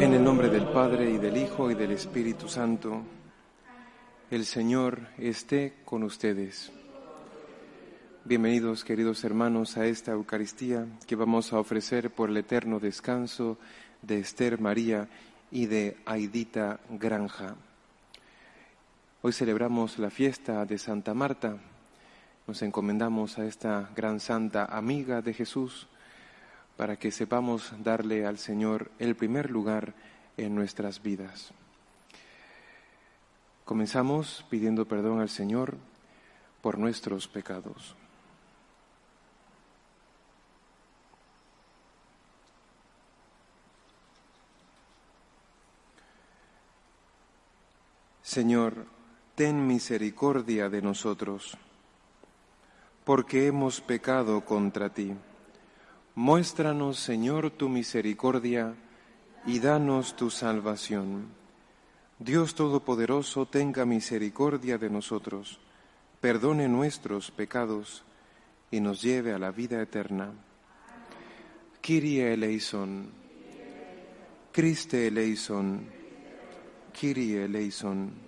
[0.00, 3.02] En el nombre del Padre y del Hijo y del Espíritu Santo,
[4.30, 6.72] el Señor esté con ustedes.
[8.24, 13.58] Bienvenidos, queridos hermanos, a esta Eucaristía que vamos a ofrecer por el eterno descanso
[14.02, 15.08] de Esther María
[15.50, 17.56] y de Aidita Granja.
[19.20, 21.56] Hoy celebramos la fiesta de Santa Marta.
[22.46, 25.88] Nos encomendamos a esta gran santa amiga de Jesús
[26.76, 29.92] para que sepamos darle al Señor el primer lugar
[30.36, 31.50] en nuestras vidas.
[33.64, 35.76] Comenzamos pidiendo perdón al Señor
[36.62, 37.96] por nuestros pecados.
[48.22, 48.86] Señor,
[49.38, 51.56] ten misericordia de nosotros,
[53.04, 55.14] porque hemos pecado contra ti.
[56.16, 58.74] Muéstranos, Señor, tu misericordia
[59.46, 61.28] y danos tu salvación.
[62.18, 65.60] Dios Todopoderoso, tenga misericordia de nosotros,
[66.20, 68.02] perdone nuestros pecados
[68.72, 70.32] y nos lleve a la vida eterna.
[71.80, 73.08] Kyrie eleison,
[74.50, 75.86] Christe eleison,
[76.92, 78.27] Kyrie eleison.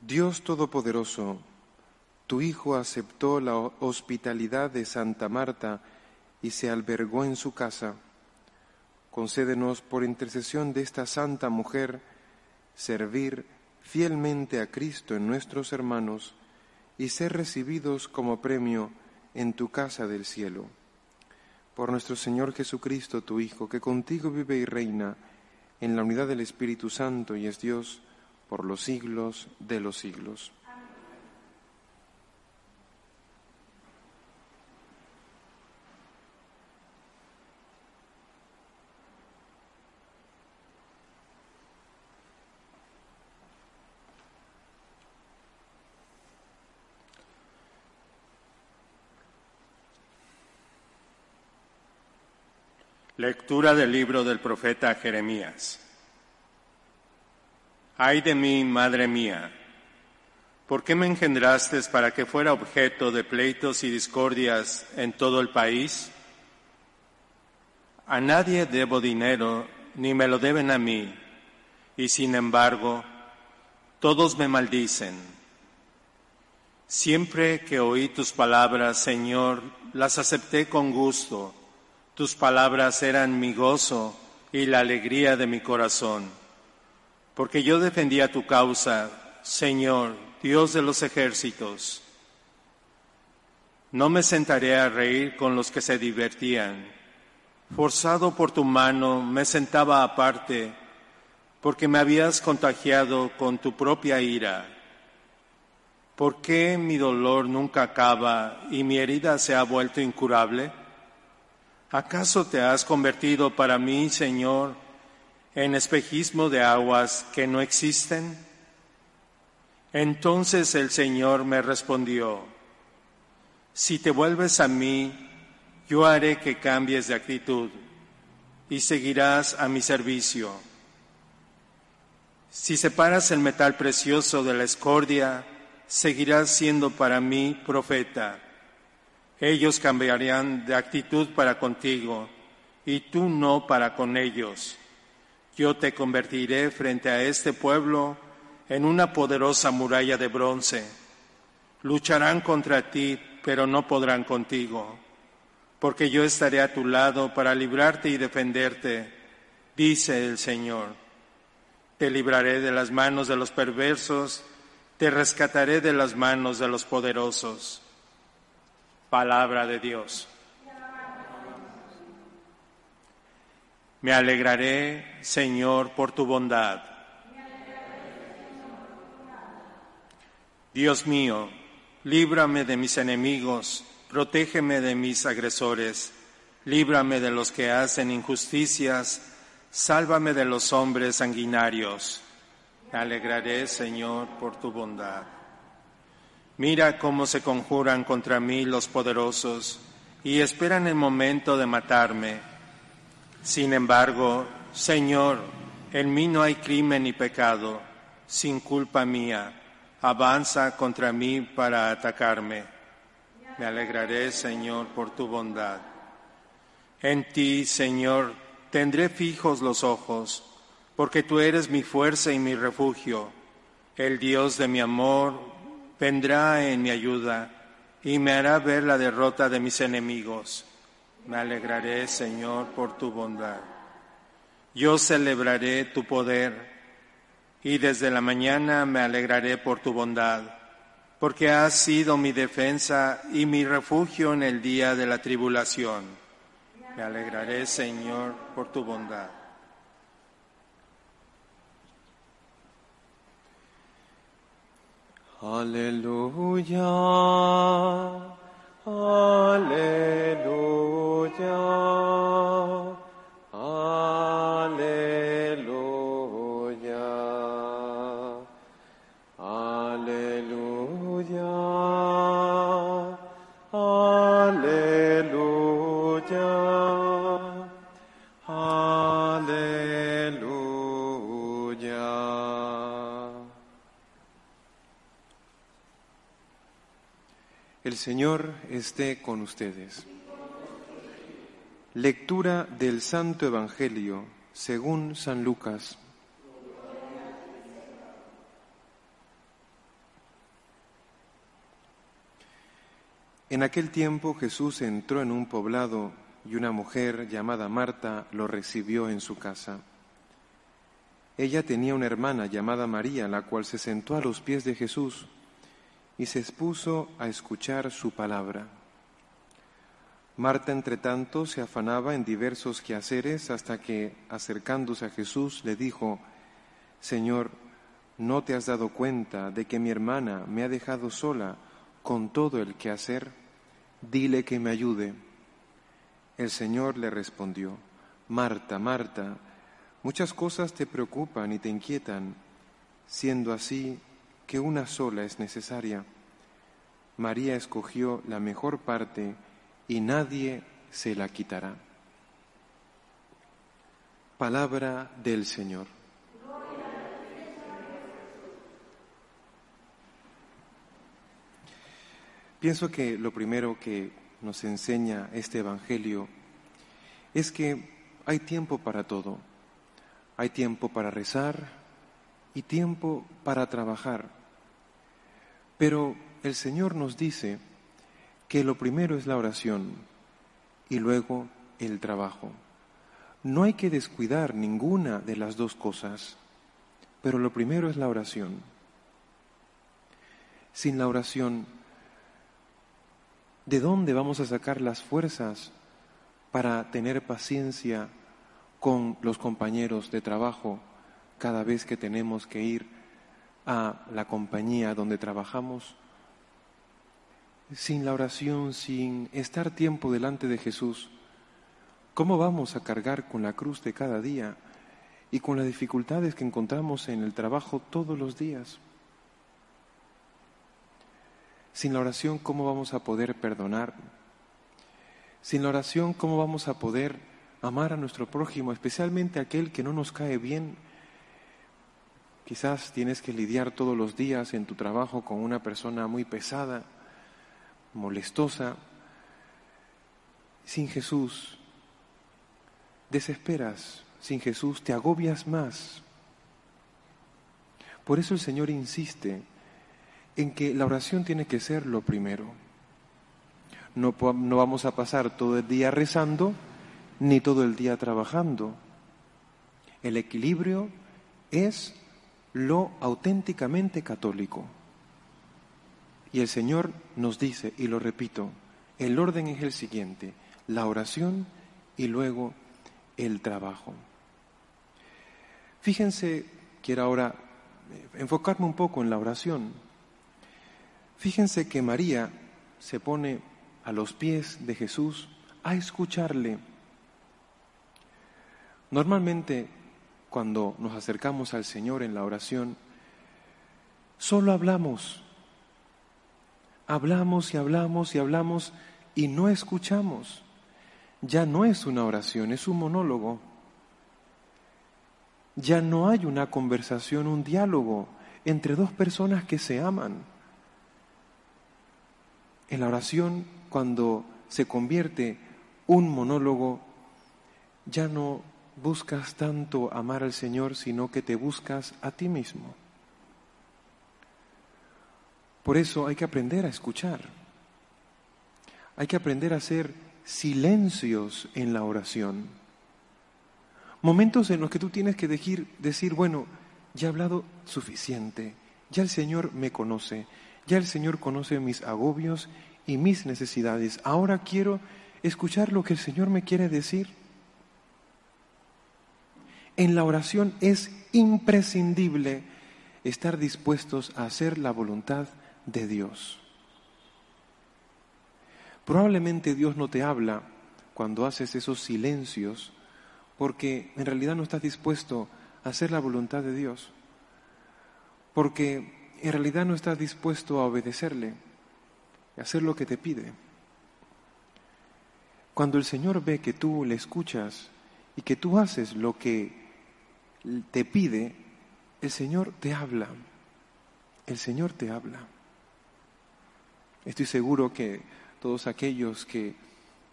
[0.00, 1.38] Dios Todopoderoso,
[2.26, 5.82] tu Hijo aceptó la hospitalidad de Santa Marta
[6.42, 7.94] y se albergó en su casa.
[9.10, 12.00] Concédenos por intercesión de esta santa mujer
[12.74, 13.46] servir
[13.80, 16.34] fielmente a Cristo en nuestros hermanos
[16.96, 18.90] y ser recibidos como premio
[19.34, 20.66] en tu casa del cielo
[21.78, 25.16] por nuestro Señor Jesucristo, tu Hijo, que contigo vive y reina
[25.80, 28.02] en la unidad del Espíritu Santo y es Dios
[28.48, 30.52] por los siglos de los siglos.
[53.18, 55.87] Lectura del libro del profeta Jeremías.
[57.98, 59.52] Ay de mí, madre mía,
[60.66, 65.50] ¿por qué me engendraste para que fuera objeto de pleitos y discordias en todo el
[65.50, 66.10] país?
[68.06, 69.66] A nadie debo dinero,
[69.96, 71.14] ni me lo deben a mí,
[71.96, 73.04] y sin embargo,
[74.00, 75.14] todos me maldicen.
[76.86, 81.54] Siempre que oí tus palabras, Señor, las acepté con gusto
[82.18, 84.18] tus palabras eran mi gozo
[84.50, 86.28] y la alegría de mi corazón,
[87.38, 89.10] porque yo defendía tu causa,
[89.42, 92.02] Señor, Dios de los ejércitos.
[93.92, 96.84] No me sentaré a reír con los que se divertían.
[97.76, 100.72] Forzado por tu mano, me sentaba aparte,
[101.60, 104.66] porque me habías contagiado con tu propia ira.
[106.16, 110.72] ¿Por qué mi dolor nunca acaba y mi herida se ha vuelto incurable?
[111.92, 114.87] ¿Acaso te has convertido para mí, Señor,
[115.54, 118.36] en espejismo de aguas que no existen?
[119.92, 122.44] Entonces el Señor me respondió,
[123.72, 125.12] si te vuelves a mí,
[125.88, 127.70] yo haré que cambies de actitud
[128.68, 130.52] y seguirás a mi servicio.
[132.50, 135.44] Si separas el metal precioso de la escordia,
[135.86, 138.40] seguirás siendo para mí profeta
[139.40, 142.28] ellos cambiarían de actitud para contigo
[142.84, 144.76] y tú no para con ellos.
[145.58, 148.16] Yo te convertiré frente a este pueblo
[148.68, 150.88] en una poderosa muralla de bronce.
[151.82, 154.96] Lucharán contra ti, pero no podrán contigo,
[155.80, 159.12] porque yo estaré a tu lado para librarte y defenderte,
[159.76, 160.90] dice el Señor.
[161.98, 164.44] Te libraré de las manos de los perversos,
[164.96, 167.82] te rescataré de las manos de los poderosos.
[169.10, 170.28] Palabra de Dios.
[174.00, 176.82] Me alegraré, Señor, por tu bondad.
[180.72, 181.48] Dios mío,
[182.04, 186.12] líbrame de mis enemigos, protégeme de mis agresores,
[186.64, 189.34] líbrame de los que hacen injusticias,
[189.70, 192.20] sálvame de los hombres sanguinarios.
[192.92, 195.24] Me alegraré, Señor, por tu bondad.
[196.58, 199.80] Mira cómo se conjuran contra mí los poderosos
[200.22, 202.57] y esperan el momento de matarme.
[203.42, 205.38] Sin embargo, Señor,
[205.92, 207.80] en mí no hay crimen ni pecado,
[208.26, 209.52] sin culpa mía.
[210.02, 212.64] Avanza contra mí para atacarme.
[213.58, 215.80] Me alegraré, Señor, por tu bondad.
[217.00, 218.34] En ti, Señor,
[218.70, 220.44] tendré fijos los ojos,
[220.94, 223.30] porque tú eres mi fuerza y mi refugio.
[223.96, 225.40] El Dios de mi amor
[225.98, 227.50] vendrá en mi ayuda
[228.04, 230.64] y me hará ver la derrota de mis enemigos.
[231.28, 233.60] Me alegraré, Señor, por tu bondad.
[234.74, 236.54] Yo celebraré tu poder
[237.62, 240.40] y desde la mañana me alegraré por tu bondad,
[241.20, 246.04] porque has sido mi defensa y mi refugio en el día de la tribulación.
[246.96, 249.28] Me alegraré, Señor, por tu bondad.
[255.42, 256.88] Aleluya.
[258.88, 260.48] Aleluya.
[287.98, 290.06] Señor esté con ustedes.
[291.94, 295.98] Lectura del Santo Evangelio según San Lucas.
[303.50, 306.12] En aquel tiempo Jesús entró en un poblado
[306.48, 309.80] y una mujer llamada Marta lo recibió en su casa.
[311.36, 315.26] Ella tenía una hermana llamada María, la cual se sentó a los pies de Jesús
[316.18, 318.66] y se expuso a escuchar su palabra.
[320.36, 326.18] Marta, entre tanto, se afanaba en diversos quehaceres hasta que, acercándose a Jesús, le dijo,
[327.00, 327.50] Señor,
[328.18, 331.56] ¿no te has dado cuenta de que mi hermana me ha dejado sola
[332.02, 333.30] con todo el quehacer?
[334.00, 335.14] Dile que me ayude.
[336.36, 337.76] El Señor le respondió,
[338.28, 339.38] Marta, Marta,
[340.02, 342.34] muchas cosas te preocupan y te inquietan,
[343.08, 343.98] siendo así
[344.48, 346.06] que una sola es necesaria.
[347.18, 349.34] María escogió la mejor parte
[349.86, 351.76] y nadie se la quitará.
[354.38, 355.86] Palabra del Señor.
[362.58, 366.26] Pienso que lo primero que nos enseña este Evangelio
[367.34, 367.86] es que
[368.24, 369.38] hay tiempo para todo.
[370.38, 371.68] Hay tiempo para rezar
[372.54, 374.37] y tiempo para trabajar.
[375.78, 377.58] Pero el Señor nos dice
[378.48, 379.92] que lo primero es la oración
[380.88, 381.46] y luego
[381.78, 382.50] el trabajo.
[383.44, 386.36] No hay que descuidar ninguna de las dos cosas,
[387.22, 388.60] pero lo primero es la oración.
[390.72, 391.66] Sin la oración,
[393.66, 395.70] ¿de dónde vamos a sacar las fuerzas
[396.50, 398.08] para tener paciencia
[398.80, 400.80] con los compañeros de trabajo
[401.38, 402.97] cada vez que tenemos que ir
[403.68, 405.94] a la compañía donde trabajamos?
[407.74, 411.10] Sin la oración, sin estar tiempo delante de Jesús,
[412.14, 414.56] ¿cómo vamos a cargar con la cruz de cada día
[415.30, 418.78] y con las dificultades que encontramos en el trabajo todos los días?
[421.74, 423.92] Sin la oración, ¿cómo vamos a poder perdonar?
[425.42, 427.20] Sin la oración, ¿cómo vamos a poder
[427.60, 430.87] amar a nuestro prójimo, especialmente aquel que no nos cae bien?
[432.48, 436.82] Quizás tienes que lidiar todos los días en tu trabajo con una persona muy pesada,
[437.92, 438.74] molestosa.
[440.64, 441.58] Sin Jesús,
[443.10, 444.02] desesperas.
[444.22, 446.00] Sin Jesús te agobias más.
[448.06, 449.42] Por eso el Señor insiste
[450.34, 452.46] en que la oración tiene que ser lo primero.
[453.94, 456.54] No, no vamos a pasar todo el día rezando
[457.20, 458.74] ni todo el día trabajando.
[460.02, 460.88] El equilibrio
[461.50, 461.94] es
[462.58, 464.64] lo auténticamente católico.
[466.32, 468.50] Y el Señor nos dice, y lo repito,
[468.98, 470.34] el orden es el siguiente,
[470.66, 471.46] la oración
[471.96, 472.52] y luego
[473.16, 473.94] el trabajo.
[475.80, 476.46] Fíjense,
[476.82, 477.34] quiero ahora
[477.92, 479.72] eh, enfocarme un poco en la oración.
[481.16, 482.30] Fíjense que María
[482.80, 483.40] se pone
[483.84, 485.28] a los pies de Jesús
[485.62, 486.58] a escucharle.
[488.90, 489.68] Normalmente
[490.30, 492.76] cuando nos acercamos al Señor en la oración,
[494.18, 495.22] solo hablamos.
[496.86, 498.72] Hablamos y hablamos y hablamos
[499.14, 500.42] y no escuchamos.
[501.22, 503.40] Ya no es una oración, es un monólogo.
[505.56, 508.08] Ya no hay una conversación, un diálogo
[508.44, 510.22] entre dos personas que se aman.
[512.68, 515.38] En la oración, cuando se convierte
[515.86, 516.80] un monólogo,
[517.86, 518.42] ya no
[518.82, 522.74] buscas tanto amar al Señor, sino que te buscas a ti mismo.
[525.62, 527.20] Por eso hay que aprender a escuchar.
[528.96, 529.92] Hay que aprender a hacer
[530.24, 532.46] silencios en la oración.
[534.00, 536.46] Momentos en los que tú tienes que decir, decir, bueno,
[536.94, 538.54] ya he hablado suficiente,
[538.90, 540.26] ya el Señor me conoce,
[540.66, 542.48] ya el Señor conoce mis agobios
[542.86, 544.00] y mis necesidades.
[544.04, 544.80] Ahora quiero
[545.22, 547.08] escuchar lo que el Señor me quiere decir
[549.78, 552.42] en la oración es imprescindible
[553.04, 555.28] estar dispuestos a hacer la voluntad
[555.66, 556.40] de Dios.
[558.84, 560.42] Probablemente Dios no te habla
[560.94, 562.72] cuando haces esos silencios
[563.38, 565.28] porque en realidad no estás dispuesto
[565.62, 566.90] a hacer la voluntad de Dios,
[568.34, 571.34] porque en realidad no estás dispuesto a obedecerle,
[572.36, 573.32] a hacer lo que te pide.
[575.54, 577.70] Cuando el Señor ve que tú le escuchas
[578.16, 579.57] y que tú haces lo que
[580.70, 581.34] te pide,
[582.00, 583.08] el Señor te habla.
[584.26, 585.20] El Señor te habla.
[587.04, 588.02] Estoy seguro que
[588.40, 589.54] todos aquellos que,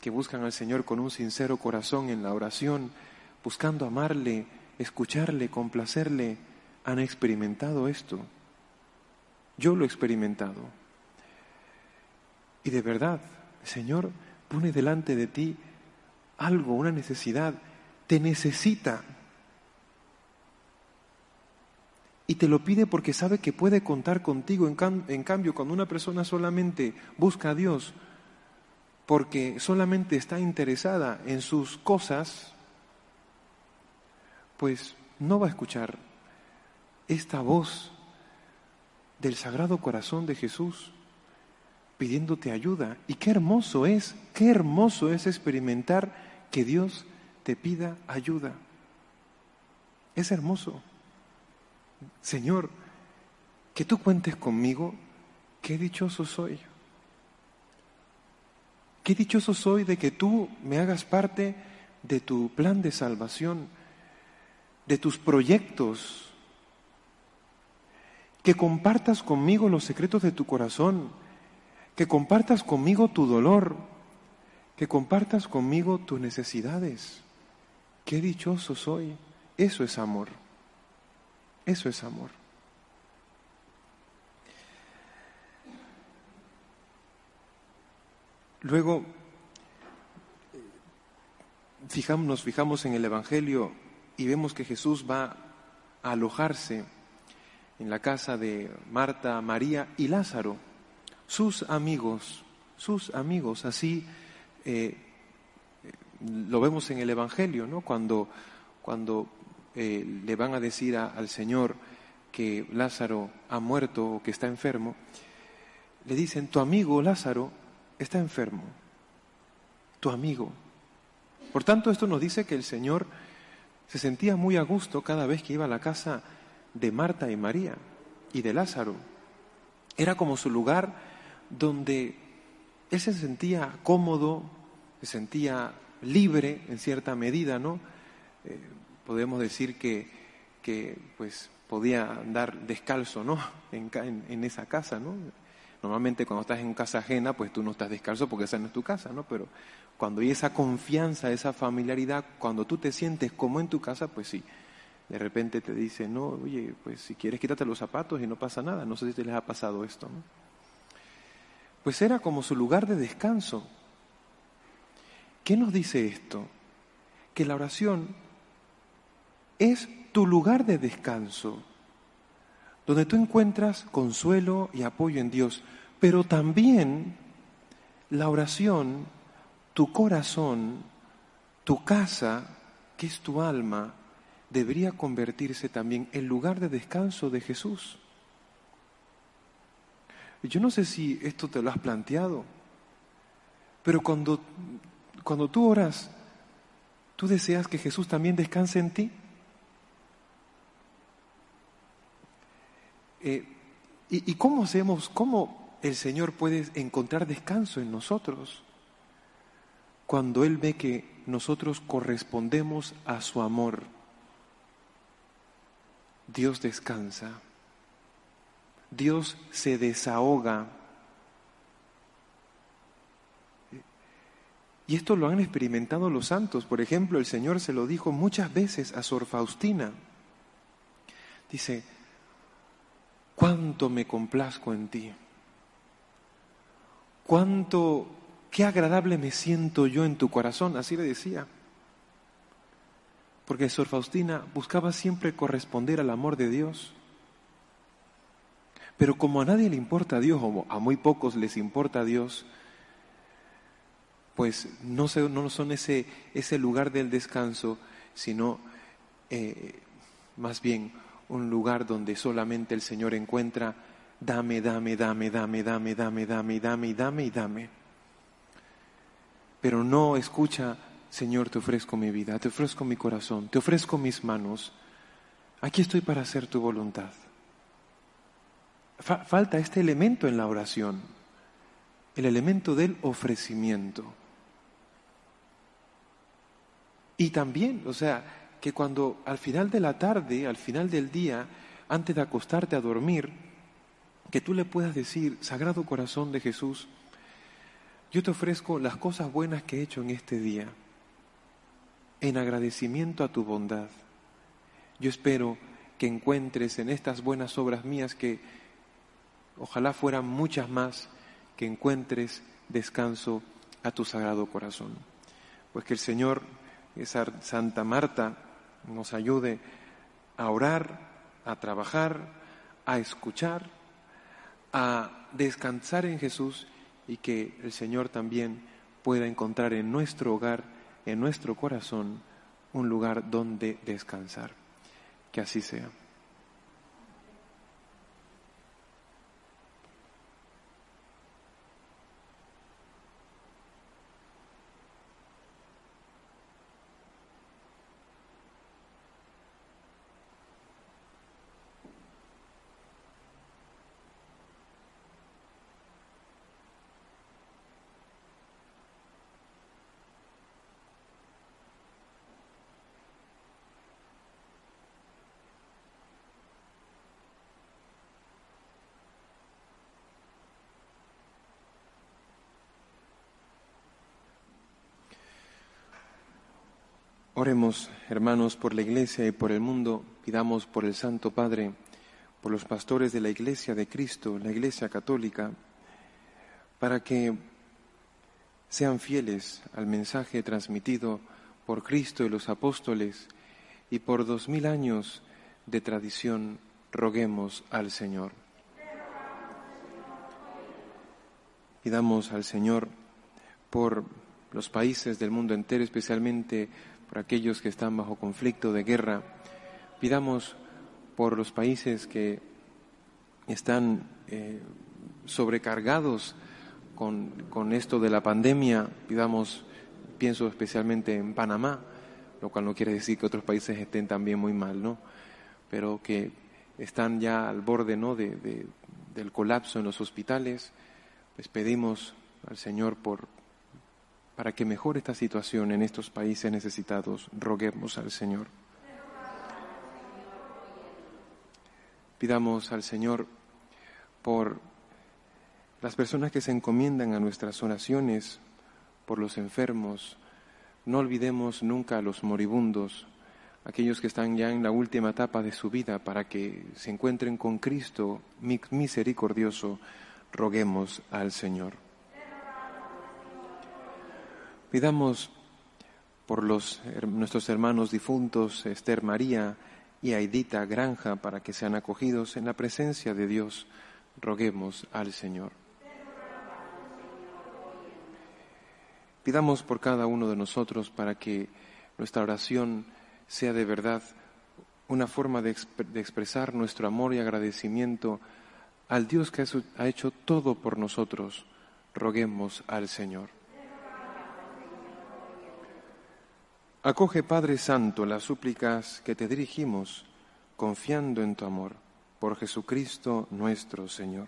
[0.01, 2.91] que buscan al Señor con un sincero corazón en la oración,
[3.43, 4.45] buscando amarle,
[4.79, 6.37] escucharle, complacerle,
[6.85, 8.19] han experimentado esto.
[9.57, 10.69] Yo lo he experimentado.
[12.63, 13.21] Y de verdad,
[13.63, 14.11] Señor
[14.47, 15.55] pone delante de ti
[16.37, 17.53] algo, una necesidad,
[18.07, 19.03] te necesita.
[22.27, 24.67] Y te lo pide porque sabe que puede contar contigo.
[24.67, 27.93] En, cambio, cuando una persona solamente busca a Dios
[29.05, 32.53] porque solamente está interesada en sus cosas,
[34.57, 35.99] pues no va a escuchar
[37.07, 37.91] esta voz
[39.19, 40.91] del Sagrado Corazón de Jesús
[41.99, 42.97] pidiéndote ayuda.
[43.07, 46.15] Y qué hermoso es, qué hermoso es experimentar
[46.49, 47.05] que Dios
[47.43, 48.53] te pida ayuda.
[50.15, 50.81] Es hermoso.
[52.21, 52.69] Señor,
[53.73, 54.95] que tú cuentes conmigo,
[55.61, 56.59] qué dichoso soy.
[59.03, 61.55] Qué dichoso soy de que tú me hagas parte
[62.01, 63.67] de tu plan de salvación,
[64.87, 66.31] de tus proyectos,
[68.43, 71.09] que compartas conmigo los secretos de tu corazón,
[71.95, 73.75] que compartas conmigo tu dolor,
[74.75, 77.21] que compartas conmigo tus necesidades.
[78.05, 79.15] Qué dichoso soy.
[79.57, 80.29] Eso es amor.
[81.65, 82.29] Eso es amor.
[88.61, 89.03] Luego,
[91.89, 93.71] fijamos, nos fijamos en el Evangelio
[94.17, 95.37] y vemos que Jesús va
[96.01, 96.85] a alojarse
[97.79, 100.57] en la casa de Marta, María y Lázaro,
[101.27, 102.43] sus amigos,
[102.77, 103.65] sus amigos.
[103.65, 104.05] Así
[104.65, 104.97] eh,
[106.21, 107.81] lo vemos en el Evangelio, ¿no?
[107.81, 108.29] Cuando,
[108.81, 109.27] cuando
[109.75, 111.75] eh, le van a decir al Señor
[112.31, 114.95] que Lázaro ha muerto o que está enfermo,
[116.05, 117.51] le dicen, tu amigo Lázaro
[117.97, 118.63] está enfermo,
[119.99, 120.51] tu amigo.
[121.51, 123.07] Por tanto, esto nos dice que el Señor
[123.87, 126.23] se sentía muy a gusto cada vez que iba a la casa
[126.73, 127.75] de Marta y María
[128.33, 128.95] y de Lázaro.
[129.97, 130.93] Era como su lugar
[131.49, 132.15] donde
[132.91, 134.43] él se sentía cómodo,
[134.99, 137.79] se sentía libre en cierta medida, ¿no?
[138.43, 138.59] Eh,
[139.05, 140.07] podemos decir que,
[140.61, 143.37] que pues podía andar descalzo, ¿no?
[143.71, 143.89] En,
[144.29, 145.15] en, esa casa, ¿no?
[145.81, 148.73] Normalmente cuando estás en casa ajena, pues tú no estás descalzo porque esa no es
[148.73, 149.23] tu casa, ¿no?
[149.23, 149.47] Pero
[149.97, 154.27] cuando hay esa confianza, esa familiaridad, cuando tú te sientes como en tu casa, pues
[154.27, 154.43] sí,
[155.07, 158.63] De repente te dice, no, oye, pues si quieres quítate los zapatos y no pasa
[158.63, 158.85] nada.
[158.85, 160.09] No sé si te les ha pasado esto.
[161.83, 163.67] Pues era como su lugar de descanso.
[165.43, 166.47] ¿Qué nos dice esto?
[167.35, 168.15] Que la oración
[169.59, 171.61] es tu lugar de descanso,
[172.85, 175.63] donde tú encuentras consuelo y apoyo en Dios,
[175.99, 177.17] pero también
[178.09, 179.05] la oración,
[179.73, 180.83] tu corazón,
[181.63, 182.47] tu casa,
[182.97, 183.93] que es tu alma,
[184.49, 187.97] debería convertirse también en lugar de descanso de Jesús.
[190.43, 192.45] Yo no sé si esto te lo has planteado,
[193.83, 194.39] pero cuando,
[195.23, 196.11] cuando tú oras,
[197.15, 199.11] ¿tú deseas que Jesús también descanse en ti?
[203.25, 203.43] Eh,
[204.11, 208.61] ¿y, ¿Y cómo hacemos, cómo el Señor puede encontrar descanso en nosotros?
[210.05, 213.81] Cuando Él ve que nosotros correspondemos a su amor,
[216.27, 217.31] Dios descansa,
[218.91, 220.67] Dios se desahoga.
[224.85, 226.65] Y esto lo han experimentado los santos.
[226.65, 229.91] Por ejemplo, el Señor se lo dijo muchas veces a Sor Faustina.
[231.51, 231.83] Dice,
[233.35, 235.13] cuánto me complazco en ti,
[237.25, 238.07] cuánto,
[238.51, 241.47] qué agradable me siento yo en tu corazón, así le decía.
[243.45, 246.93] Porque Sor Faustina buscaba siempre corresponder al amor de Dios.
[248.97, 252.05] Pero como a nadie le importa a Dios, o a muy pocos les importa a
[252.05, 252.45] Dios,
[254.35, 257.77] pues no, son ese, ese lugar del descanso,
[258.13, 258.59] sino
[259.29, 259.79] eh,
[260.37, 260.91] más bien
[261.29, 263.75] un lugar donde solamente el Señor encuentra
[264.19, 267.69] dame, dame, dame, dame, dame, dame, dame, dame y dame y dame.
[269.61, 270.77] Pero no escucha,
[271.09, 274.73] Señor, te ofrezco mi vida, te ofrezco mi corazón, te ofrezco mis manos.
[275.61, 277.11] Aquí estoy para hacer tu voluntad.
[278.99, 281.01] Falta este elemento en la oración,
[282.15, 284.05] el elemento del ofrecimiento.
[287.17, 291.45] Y también, o sea, que cuando al final de la tarde, al final del día,
[291.87, 293.29] antes de acostarte a dormir,
[294.31, 296.87] que tú le puedas decir, Sagrado Corazón de Jesús,
[298.11, 300.67] yo te ofrezco las cosas buenas que he hecho en este día,
[302.21, 303.85] en agradecimiento a tu bondad.
[304.99, 305.59] Yo espero
[305.99, 308.39] que encuentres en estas buenas obras mías que
[309.59, 311.07] ojalá fueran muchas más,
[311.55, 313.43] que encuentres descanso
[313.83, 314.95] a tu Sagrado Corazón.
[315.71, 316.41] Pues que el Señor,
[316.95, 318.39] esa Santa Marta,
[318.87, 319.59] nos ayude
[320.37, 320.99] a orar,
[321.45, 322.27] a trabajar,
[322.85, 323.69] a escuchar,
[324.73, 326.67] a descansar en Jesús
[327.07, 328.61] y que el Señor también
[329.03, 330.63] pueda encontrar en nuestro hogar,
[331.05, 332.21] en nuestro corazón,
[332.73, 334.51] un lugar donde descansar.
[335.31, 335.89] Que así sea.
[377.37, 381.73] Oremos, hermanos, por la Iglesia y por el mundo, pidamos por el Santo Padre,
[382.41, 385.51] por los pastores de la Iglesia de Cristo, la Iglesia católica,
[386.79, 387.35] para que
[388.69, 391.19] sean fieles al mensaje transmitido
[391.65, 393.27] por Cristo y los apóstoles
[393.89, 395.21] y por dos mil años
[395.65, 396.57] de tradición
[396.93, 398.31] roguemos al Señor.
[401.83, 402.87] Pidamos al Señor
[403.69, 404.05] por
[404.53, 406.69] los países del mundo entero, especialmente
[407.09, 409.21] por aquellos que están bajo conflicto de guerra.
[409.99, 410.55] Pidamos
[411.15, 412.39] por los países que
[413.47, 414.61] están eh,
[415.25, 416.35] sobrecargados
[416.95, 418.87] con, con, esto de la pandemia.
[419.07, 419.63] Pidamos,
[420.17, 421.79] pienso especialmente en Panamá,
[422.41, 424.97] lo cual no quiere decir que otros países estén también muy mal, ¿no?
[425.69, 426.31] Pero que
[426.77, 428.15] están ya al borde, ¿no?
[428.15, 428.65] de,
[429.15, 430.71] del colapso en los hospitales.
[431.37, 432.13] Les pedimos
[432.47, 433.27] al Señor por,
[434.35, 438.47] para que mejore esta situación en estos países necesitados, roguemos al Señor.
[442.17, 443.27] Pidamos al Señor
[444.21, 444.59] por
[445.81, 448.39] las personas que se encomiendan a nuestras oraciones,
[449.05, 450.17] por los enfermos.
[450.85, 453.07] No olvidemos nunca a los moribundos,
[453.65, 457.37] aquellos que están ya en la última etapa de su vida para que se encuentren
[457.37, 458.21] con Cristo
[458.71, 459.79] misericordioso,
[460.31, 461.84] roguemos al Señor.
[464.75, 465.29] Pidamos
[466.25, 469.55] por los, nuestros hermanos difuntos, Esther María
[470.01, 473.67] y Aidita Granja, para que sean acogidos en la presencia de Dios,
[474.19, 475.53] roguemos al Señor.
[479.23, 481.47] Pidamos por cada uno de nosotros para que
[481.97, 482.85] nuestra oración
[483.29, 484.03] sea de verdad
[484.89, 485.51] una forma de,
[485.95, 488.19] expresar nuestro amor y agradecimiento
[488.89, 489.45] al Dios que
[489.77, 491.45] ha hecho todo por nosotros.
[491.93, 493.34] Roguemos al Señor.
[496.85, 500.05] Acoge, Padre Santo, las súplicas que te dirigimos,
[500.55, 501.71] confiando en tu amor,
[502.19, 504.27] por Jesucristo nuestro Señor.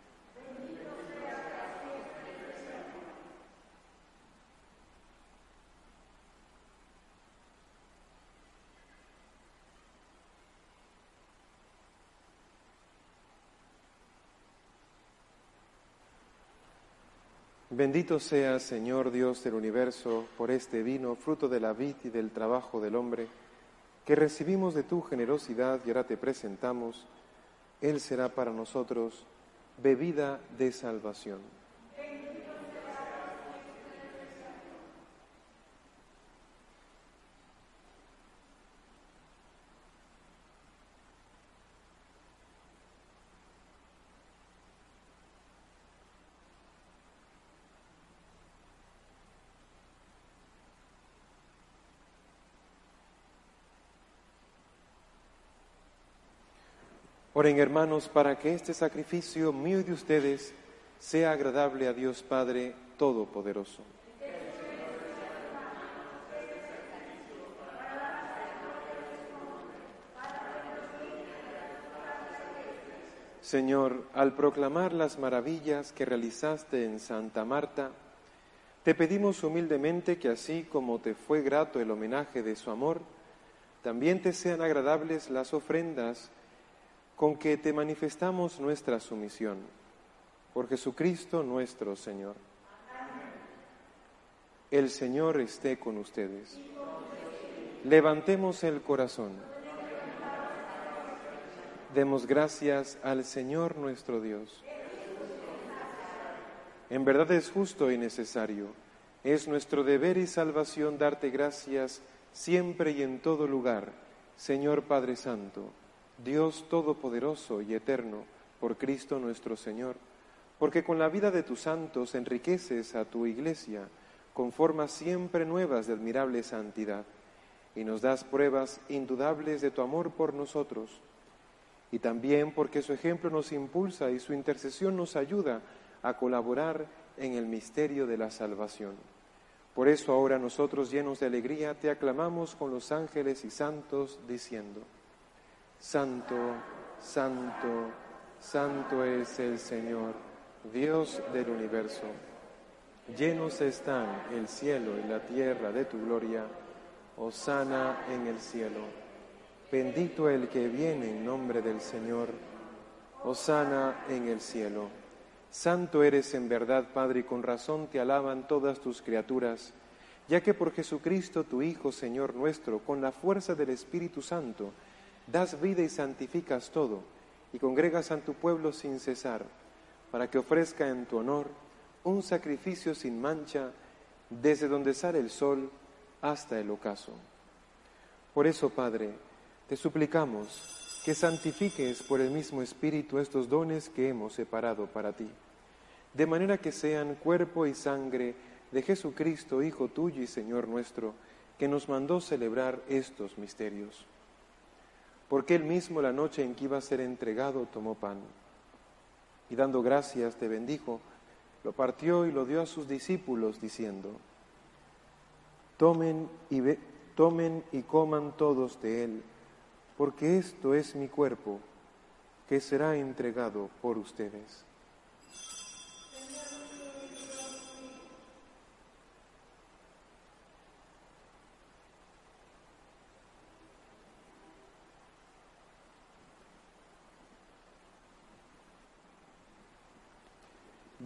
[17.73, 22.31] Bendito sea, Señor Dios del universo, por este vino, fruto de la vid y del
[22.31, 23.29] trabajo del hombre,
[24.05, 27.05] que recibimos de tu generosidad y ahora te presentamos.
[27.79, 29.25] Él será para nosotros
[29.81, 31.39] bebida de salvación.
[57.41, 60.53] Oren hermanos para que este sacrificio mío y de ustedes
[60.99, 63.81] sea agradable a Dios Padre Todopoderoso.
[73.41, 77.89] Señor, al proclamar las maravillas que realizaste en Santa Marta,
[78.83, 83.01] te pedimos humildemente que así como te fue grato el homenaje de su amor,
[83.81, 86.29] también te sean agradables las ofrendas
[87.15, 89.57] con que te manifestamos nuestra sumisión.
[90.53, 92.35] Por Jesucristo nuestro Señor.
[94.69, 96.59] El Señor esté con ustedes.
[97.83, 99.31] Levantemos el corazón.
[101.93, 104.63] Demos gracias al Señor nuestro Dios.
[106.89, 108.67] En verdad es justo y necesario.
[109.23, 112.01] Es nuestro deber y salvación darte gracias
[112.33, 113.91] siempre y en todo lugar,
[114.35, 115.71] Señor Padre Santo
[116.23, 118.25] Dios Todopoderoso y Eterno,
[118.59, 119.95] por Cristo nuestro Señor,
[120.59, 123.87] porque con la vida de tus santos enriqueces a tu iglesia
[124.33, 127.05] con formas siempre nuevas de admirable santidad,
[127.75, 131.01] y nos das pruebas indudables de tu amor por nosotros,
[131.91, 135.61] y también porque su ejemplo nos impulsa y su intercesión nos ayuda
[136.03, 136.85] a colaborar
[137.17, 138.95] en el misterio de la salvación.
[139.75, 144.81] Por eso ahora nosotros llenos de alegría te aclamamos con los ángeles y santos, diciendo,
[145.81, 146.35] Santo,
[146.99, 147.89] santo,
[148.39, 150.13] santo es el Señor,
[150.71, 152.03] Dios del universo.
[153.17, 156.45] Llenos están el cielo y la tierra de tu gloria.
[157.17, 158.81] Osana en el cielo.
[159.71, 162.29] Bendito el que viene en nombre del Señor.
[163.23, 164.87] Osana en el cielo.
[165.49, 169.73] Santo eres en verdad, Padre, y con razón te alaban todas tus criaturas,
[170.29, 174.71] ya que por Jesucristo, tu Hijo, Señor nuestro, con la fuerza del Espíritu Santo,
[175.27, 177.03] das vida y santificas todo,
[177.53, 179.45] y congregas a tu pueblo sin cesar,
[180.11, 181.47] para que ofrezca en tu honor
[182.03, 183.71] un sacrificio sin mancha
[184.29, 185.69] desde donde sale el sol
[186.21, 187.13] hasta el ocaso.
[188.33, 189.13] Por eso, Padre,
[189.67, 195.29] te suplicamos que santifiques por el mismo Espíritu estos dones que hemos separado para ti,
[196.13, 198.35] de manera que sean cuerpo y sangre
[198.71, 201.13] de Jesucristo, Hijo tuyo y Señor nuestro,
[201.57, 204.05] que nos mandó celebrar estos misterios.
[205.31, 208.19] Porque él mismo la noche en que iba a ser entregado tomó pan
[209.49, 210.99] y dando gracias te bendijo,
[211.63, 214.09] lo partió y lo dio a sus discípulos diciendo,
[215.77, 216.61] tomen y,
[217.15, 219.23] tomen y coman todos de él
[219.97, 221.59] porque esto es mi cuerpo
[222.49, 224.65] que será entregado por ustedes.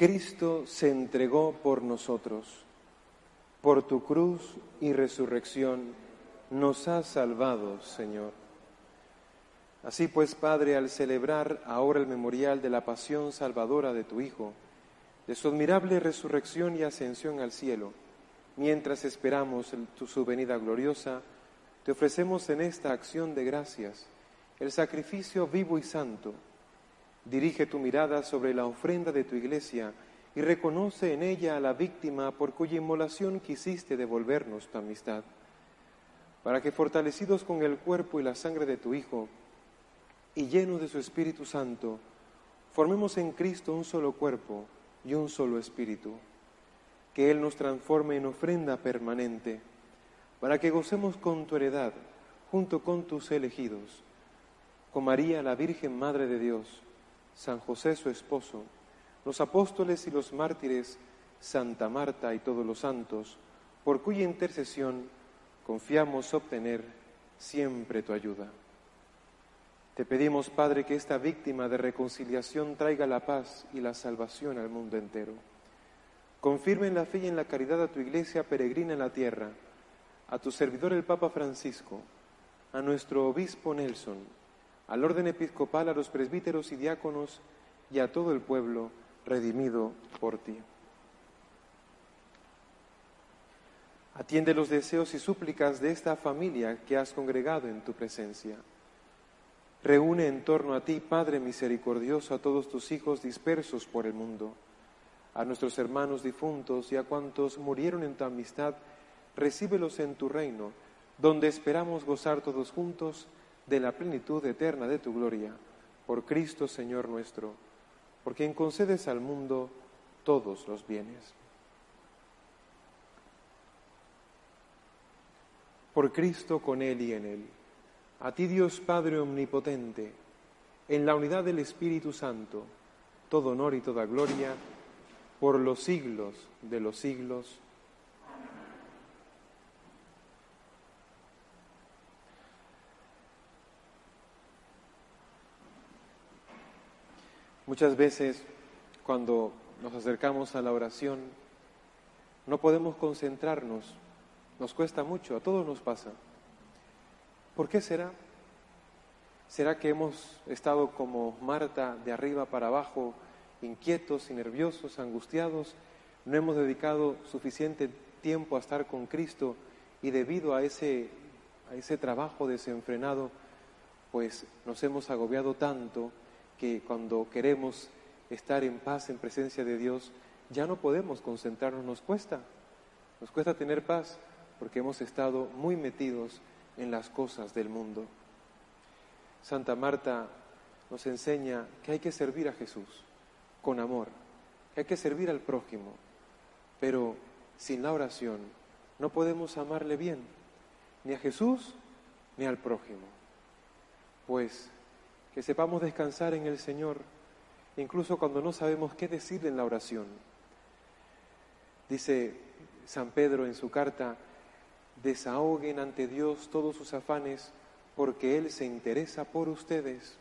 [0.00, 2.46] Cristo se entregó por nosotros.
[3.60, 5.92] Por tu cruz y resurrección
[6.48, 8.32] nos has salvado, Señor.
[9.82, 14.54] Así pues, Padre, al celebrar ahora el memorial de la pasión salvadora de tu Hijo,
[15.26, 17.92] de su admirable resurrección y ascensión al cielo,
[18.56, 19.74] mientras esperamos
[20.06, 21.20] su venida gloriosa,
[21.84, 24.06] te ofrecemos en esta acción de gracias
[24.60, 26.32] el sacrificio vivo y santo
[27.30, 29.92] Dirige tu mirada sobre la ofrenda de tu iglesia
[30.34, 35.22] y reconoce en ella a la víctima por cuya inmolación quisiste devolvernos tu amistad,
[36.42, 39.28] para que fortalecidos con el cuerpo y la sangre de tu Hijo
[40.34, 42.00] y llenos de su Espíritu Santo,
[42.72, 44.64] formemos en Cristo un solo cuerpo
[45.04, 46.14] y un solo espíritu,
[47.14, 49.60] que Él nos transforme en ofrenda permanente,
[50.40, 51.92] para que gocemos con tu heredad
[52.50, 54.02] junto con tus elegidos,
[54.92, 56.82] con María, la Virgen Madre de Dios,
[57.40, 58.64] San José su esposo,
[59.24, 60.98] los apóstoles y los mártires,
[61.40, 63.38] Santa Marta y todos los santos,
[63.82, 65.08] por cuya intercesión
[65.66, 66.84] confiamos obtener
[67.38, 68.50] siempre tu ayuda.
[69.94, 74.68] Te pedimos, Padre, que esta víctima de reconciliación traiga la paz y la salvación al
[74.68, 75.32] mundo entero.
[76.42, 79.48] Confirme en la fe y en la caridad a tu iglesia peregrina en la tierra,
[80.28, 82.02] a tu servidor el Papa Francisco,
[82.74, 84.39] a nuestro obispo Nelson,
[84.90, 87.40] al orden episcopal, a los presbíteros y diáconos
[87.92, 88.90] y a todo el pueblo
[89.24, 90.58] redimido por ti.
[94.16, 98.56] Atiende los deseos y súplicas de esta familia que has congregado en tu presencia.
[99.84, 104.52] Reúne en torno a ti, Padre misericordioso, a todos tus hijos dispersos por el mundo,
[105.34, 108.74] a nuestros hermanos difuntos y a cuantos murieron en tu amistad,
[109.36, 110.72] recíbelos en tu reino,
[111.16, 113.28] donde esperamos gozar todos juntos
[113.70, 115.52] de la plenitud eterna de tu gloria,
[116.04, 117.54] por Cristo Señor nuestro,
[118.24, 119.70] por quien concedes al mundo
[120.24, 121.32] todos los bienes.
[125.94, 127.46] Por Cristo con Él y en Él,
[128.18, 130.12] a ti Dios Padre Omnipotente,
[130.88, 132.64] en la unidad del Espíritu Santo,
[133.28, 134.52] todo honor y toda gloria,
[135.38, 137.60] por los siglos de los siglos.
[147.70, 148.42] Muchas veces
[149.06, 151.20] cuando nos acercamos a la oración
[152.48, 153.94] no podemos concentrarnos,
[154.58, 156.10] nos cuesta mucho, a todos nos pasa.
[157.54, 158.10] ¿Por qué será?
[159.46, 163.14] ¿Será que hemos estado como Marta de arriba para abajo,
[163.62, 165.76] inquietos y nerviosos, angustiados?
[166.24, 167.88] No hemos dedicado suficiente
[168.20, 169.54] tiempo a estar con Cristo
[170.02, 171.08] y debido a ese,
[171.70, 173.30] a ese trabajo desenfrenado,
[174.10, 176.10] pues nos hemos agobiado tanto
[176.60, 177.88] que cuando queremos
[178.28, 180.12] estar en paz en presencia de Dios,
[180.50, 182.40] ya no podemos concentrarnos, nos cuesta,
[183.18, 184.18] nos cuesta tener paz
[184.58, 186.42] porque hemos estado muy metidos
[186.76, 188.04] en las cosas del mundo.
[189.42, 190.28] Santa Marta
[190.90, 193.04] nos enseña que hay que servir a Jesús
[193.62, 194.08] con amor,
[194.74, 195.94] que hay que servir al prójimo,
[196.78, 197.16] pero
[197.56, 198.38] sin la oración
[198.98, 200.18] no podemos amarle bien,
[201.04, 201.74] ni a Jesús
[202.36, 203.06] ni al prójimo.
[204.26, 204.70] Pues
[205.34, 206.98] que sepamos descansar en el Señor,
[207.76, 210.06] incluso cuando no sabemos qué decirle en la oración.
[211.88, 212.34] Dice
[212.86, 214.16] San Pedro en su carta,
[215.02, 217.52] desahoguen ante Dios todos sus afanes
[217.96, 220.14] porque Él se interesa por ustedes.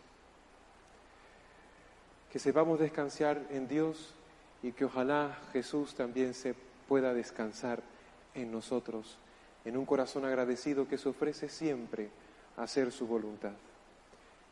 [2.32, 4.14] Que sepamos descansar en Dios
[4.62, 6.56] y que ojalá Jesús también se
[6.88, 7.82] pueda descansar
[8.36, 9.18] en nosotros,
[9.66, 12.10] en un corazón agradecido que se ofrece siempre
[12.58, 13.54] a hacer su voluntad.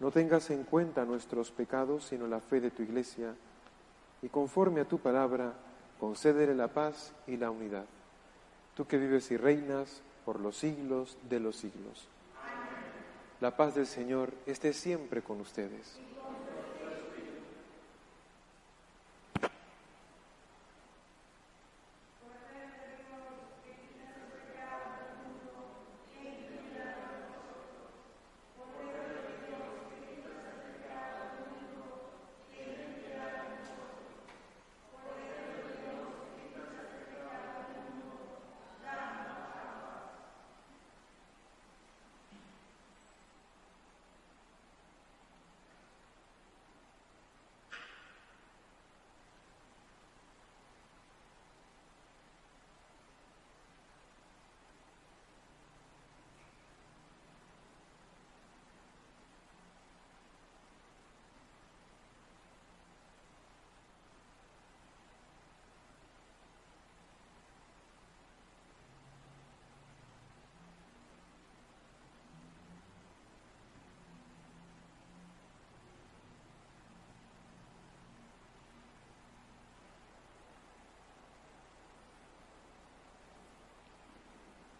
[0.00, 3.34] no tengas en cuenta nuestros pecados, sino la fe de tu iglesia,
[4.22, 5.54] y conforme a tu palabra,
[5.98, 7.86] concédele la paz y la unidad.
[8.74, 12.08] Tú que vives y reinas por los siglos de los siglos.
[13.40, 15.98] La paz del Señor esté siempre con ustedes.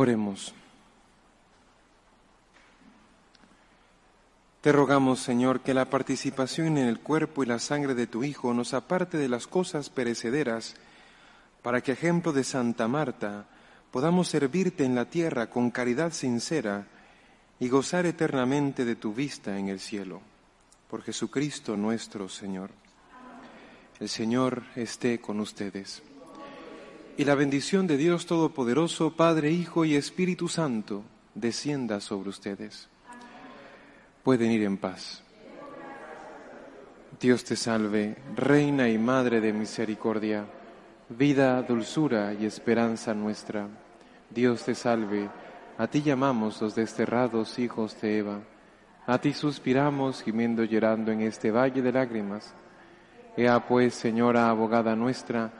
[0.00, 0.54] Oremos.
[4.62, 8.54] Te rogamos, Señor, que la participación en el cuerpo y la sangre de tu Hijo
[8.54, 10.74] nos aparte de las cosas perecederas,
[11.60, 13.44] para que, ejemplo de Santa Marta,
[13.90, 16.86] podamos servirte en la tierra con caridad sincera
[17.58, 20.22] y gozar eternamente de tu vista en el cielo.
[20.88, 22.70] Por Jesucristo nuestro Señor.
[23.98, 26.02] El Señor esté con ustedes.
[27.20, 31.02] Y la bendición de Dios Todopoderoso, Padre, Hijo y Espíritu Santo,
[31.34, 32.88] descienda sobre ustedes.
[34.22, 35.22] Pueden ir en paz.
[37.20, 40.46] Dios te salve, Reina y Madre de Misericordia,
[41.10, 43.68] vida, dulzura y esperanza nuestra.
[44.30, 45.28] Dios te salve,
[45.76, 48.40] a ti llamamos los desterrados hijos de Eva,
[49.06, 52.54] a ti suspiramos gimiendo llorando en este valle de lágrimas.
[53.36, 55.59] Ea pues, Señora abogada nuestra,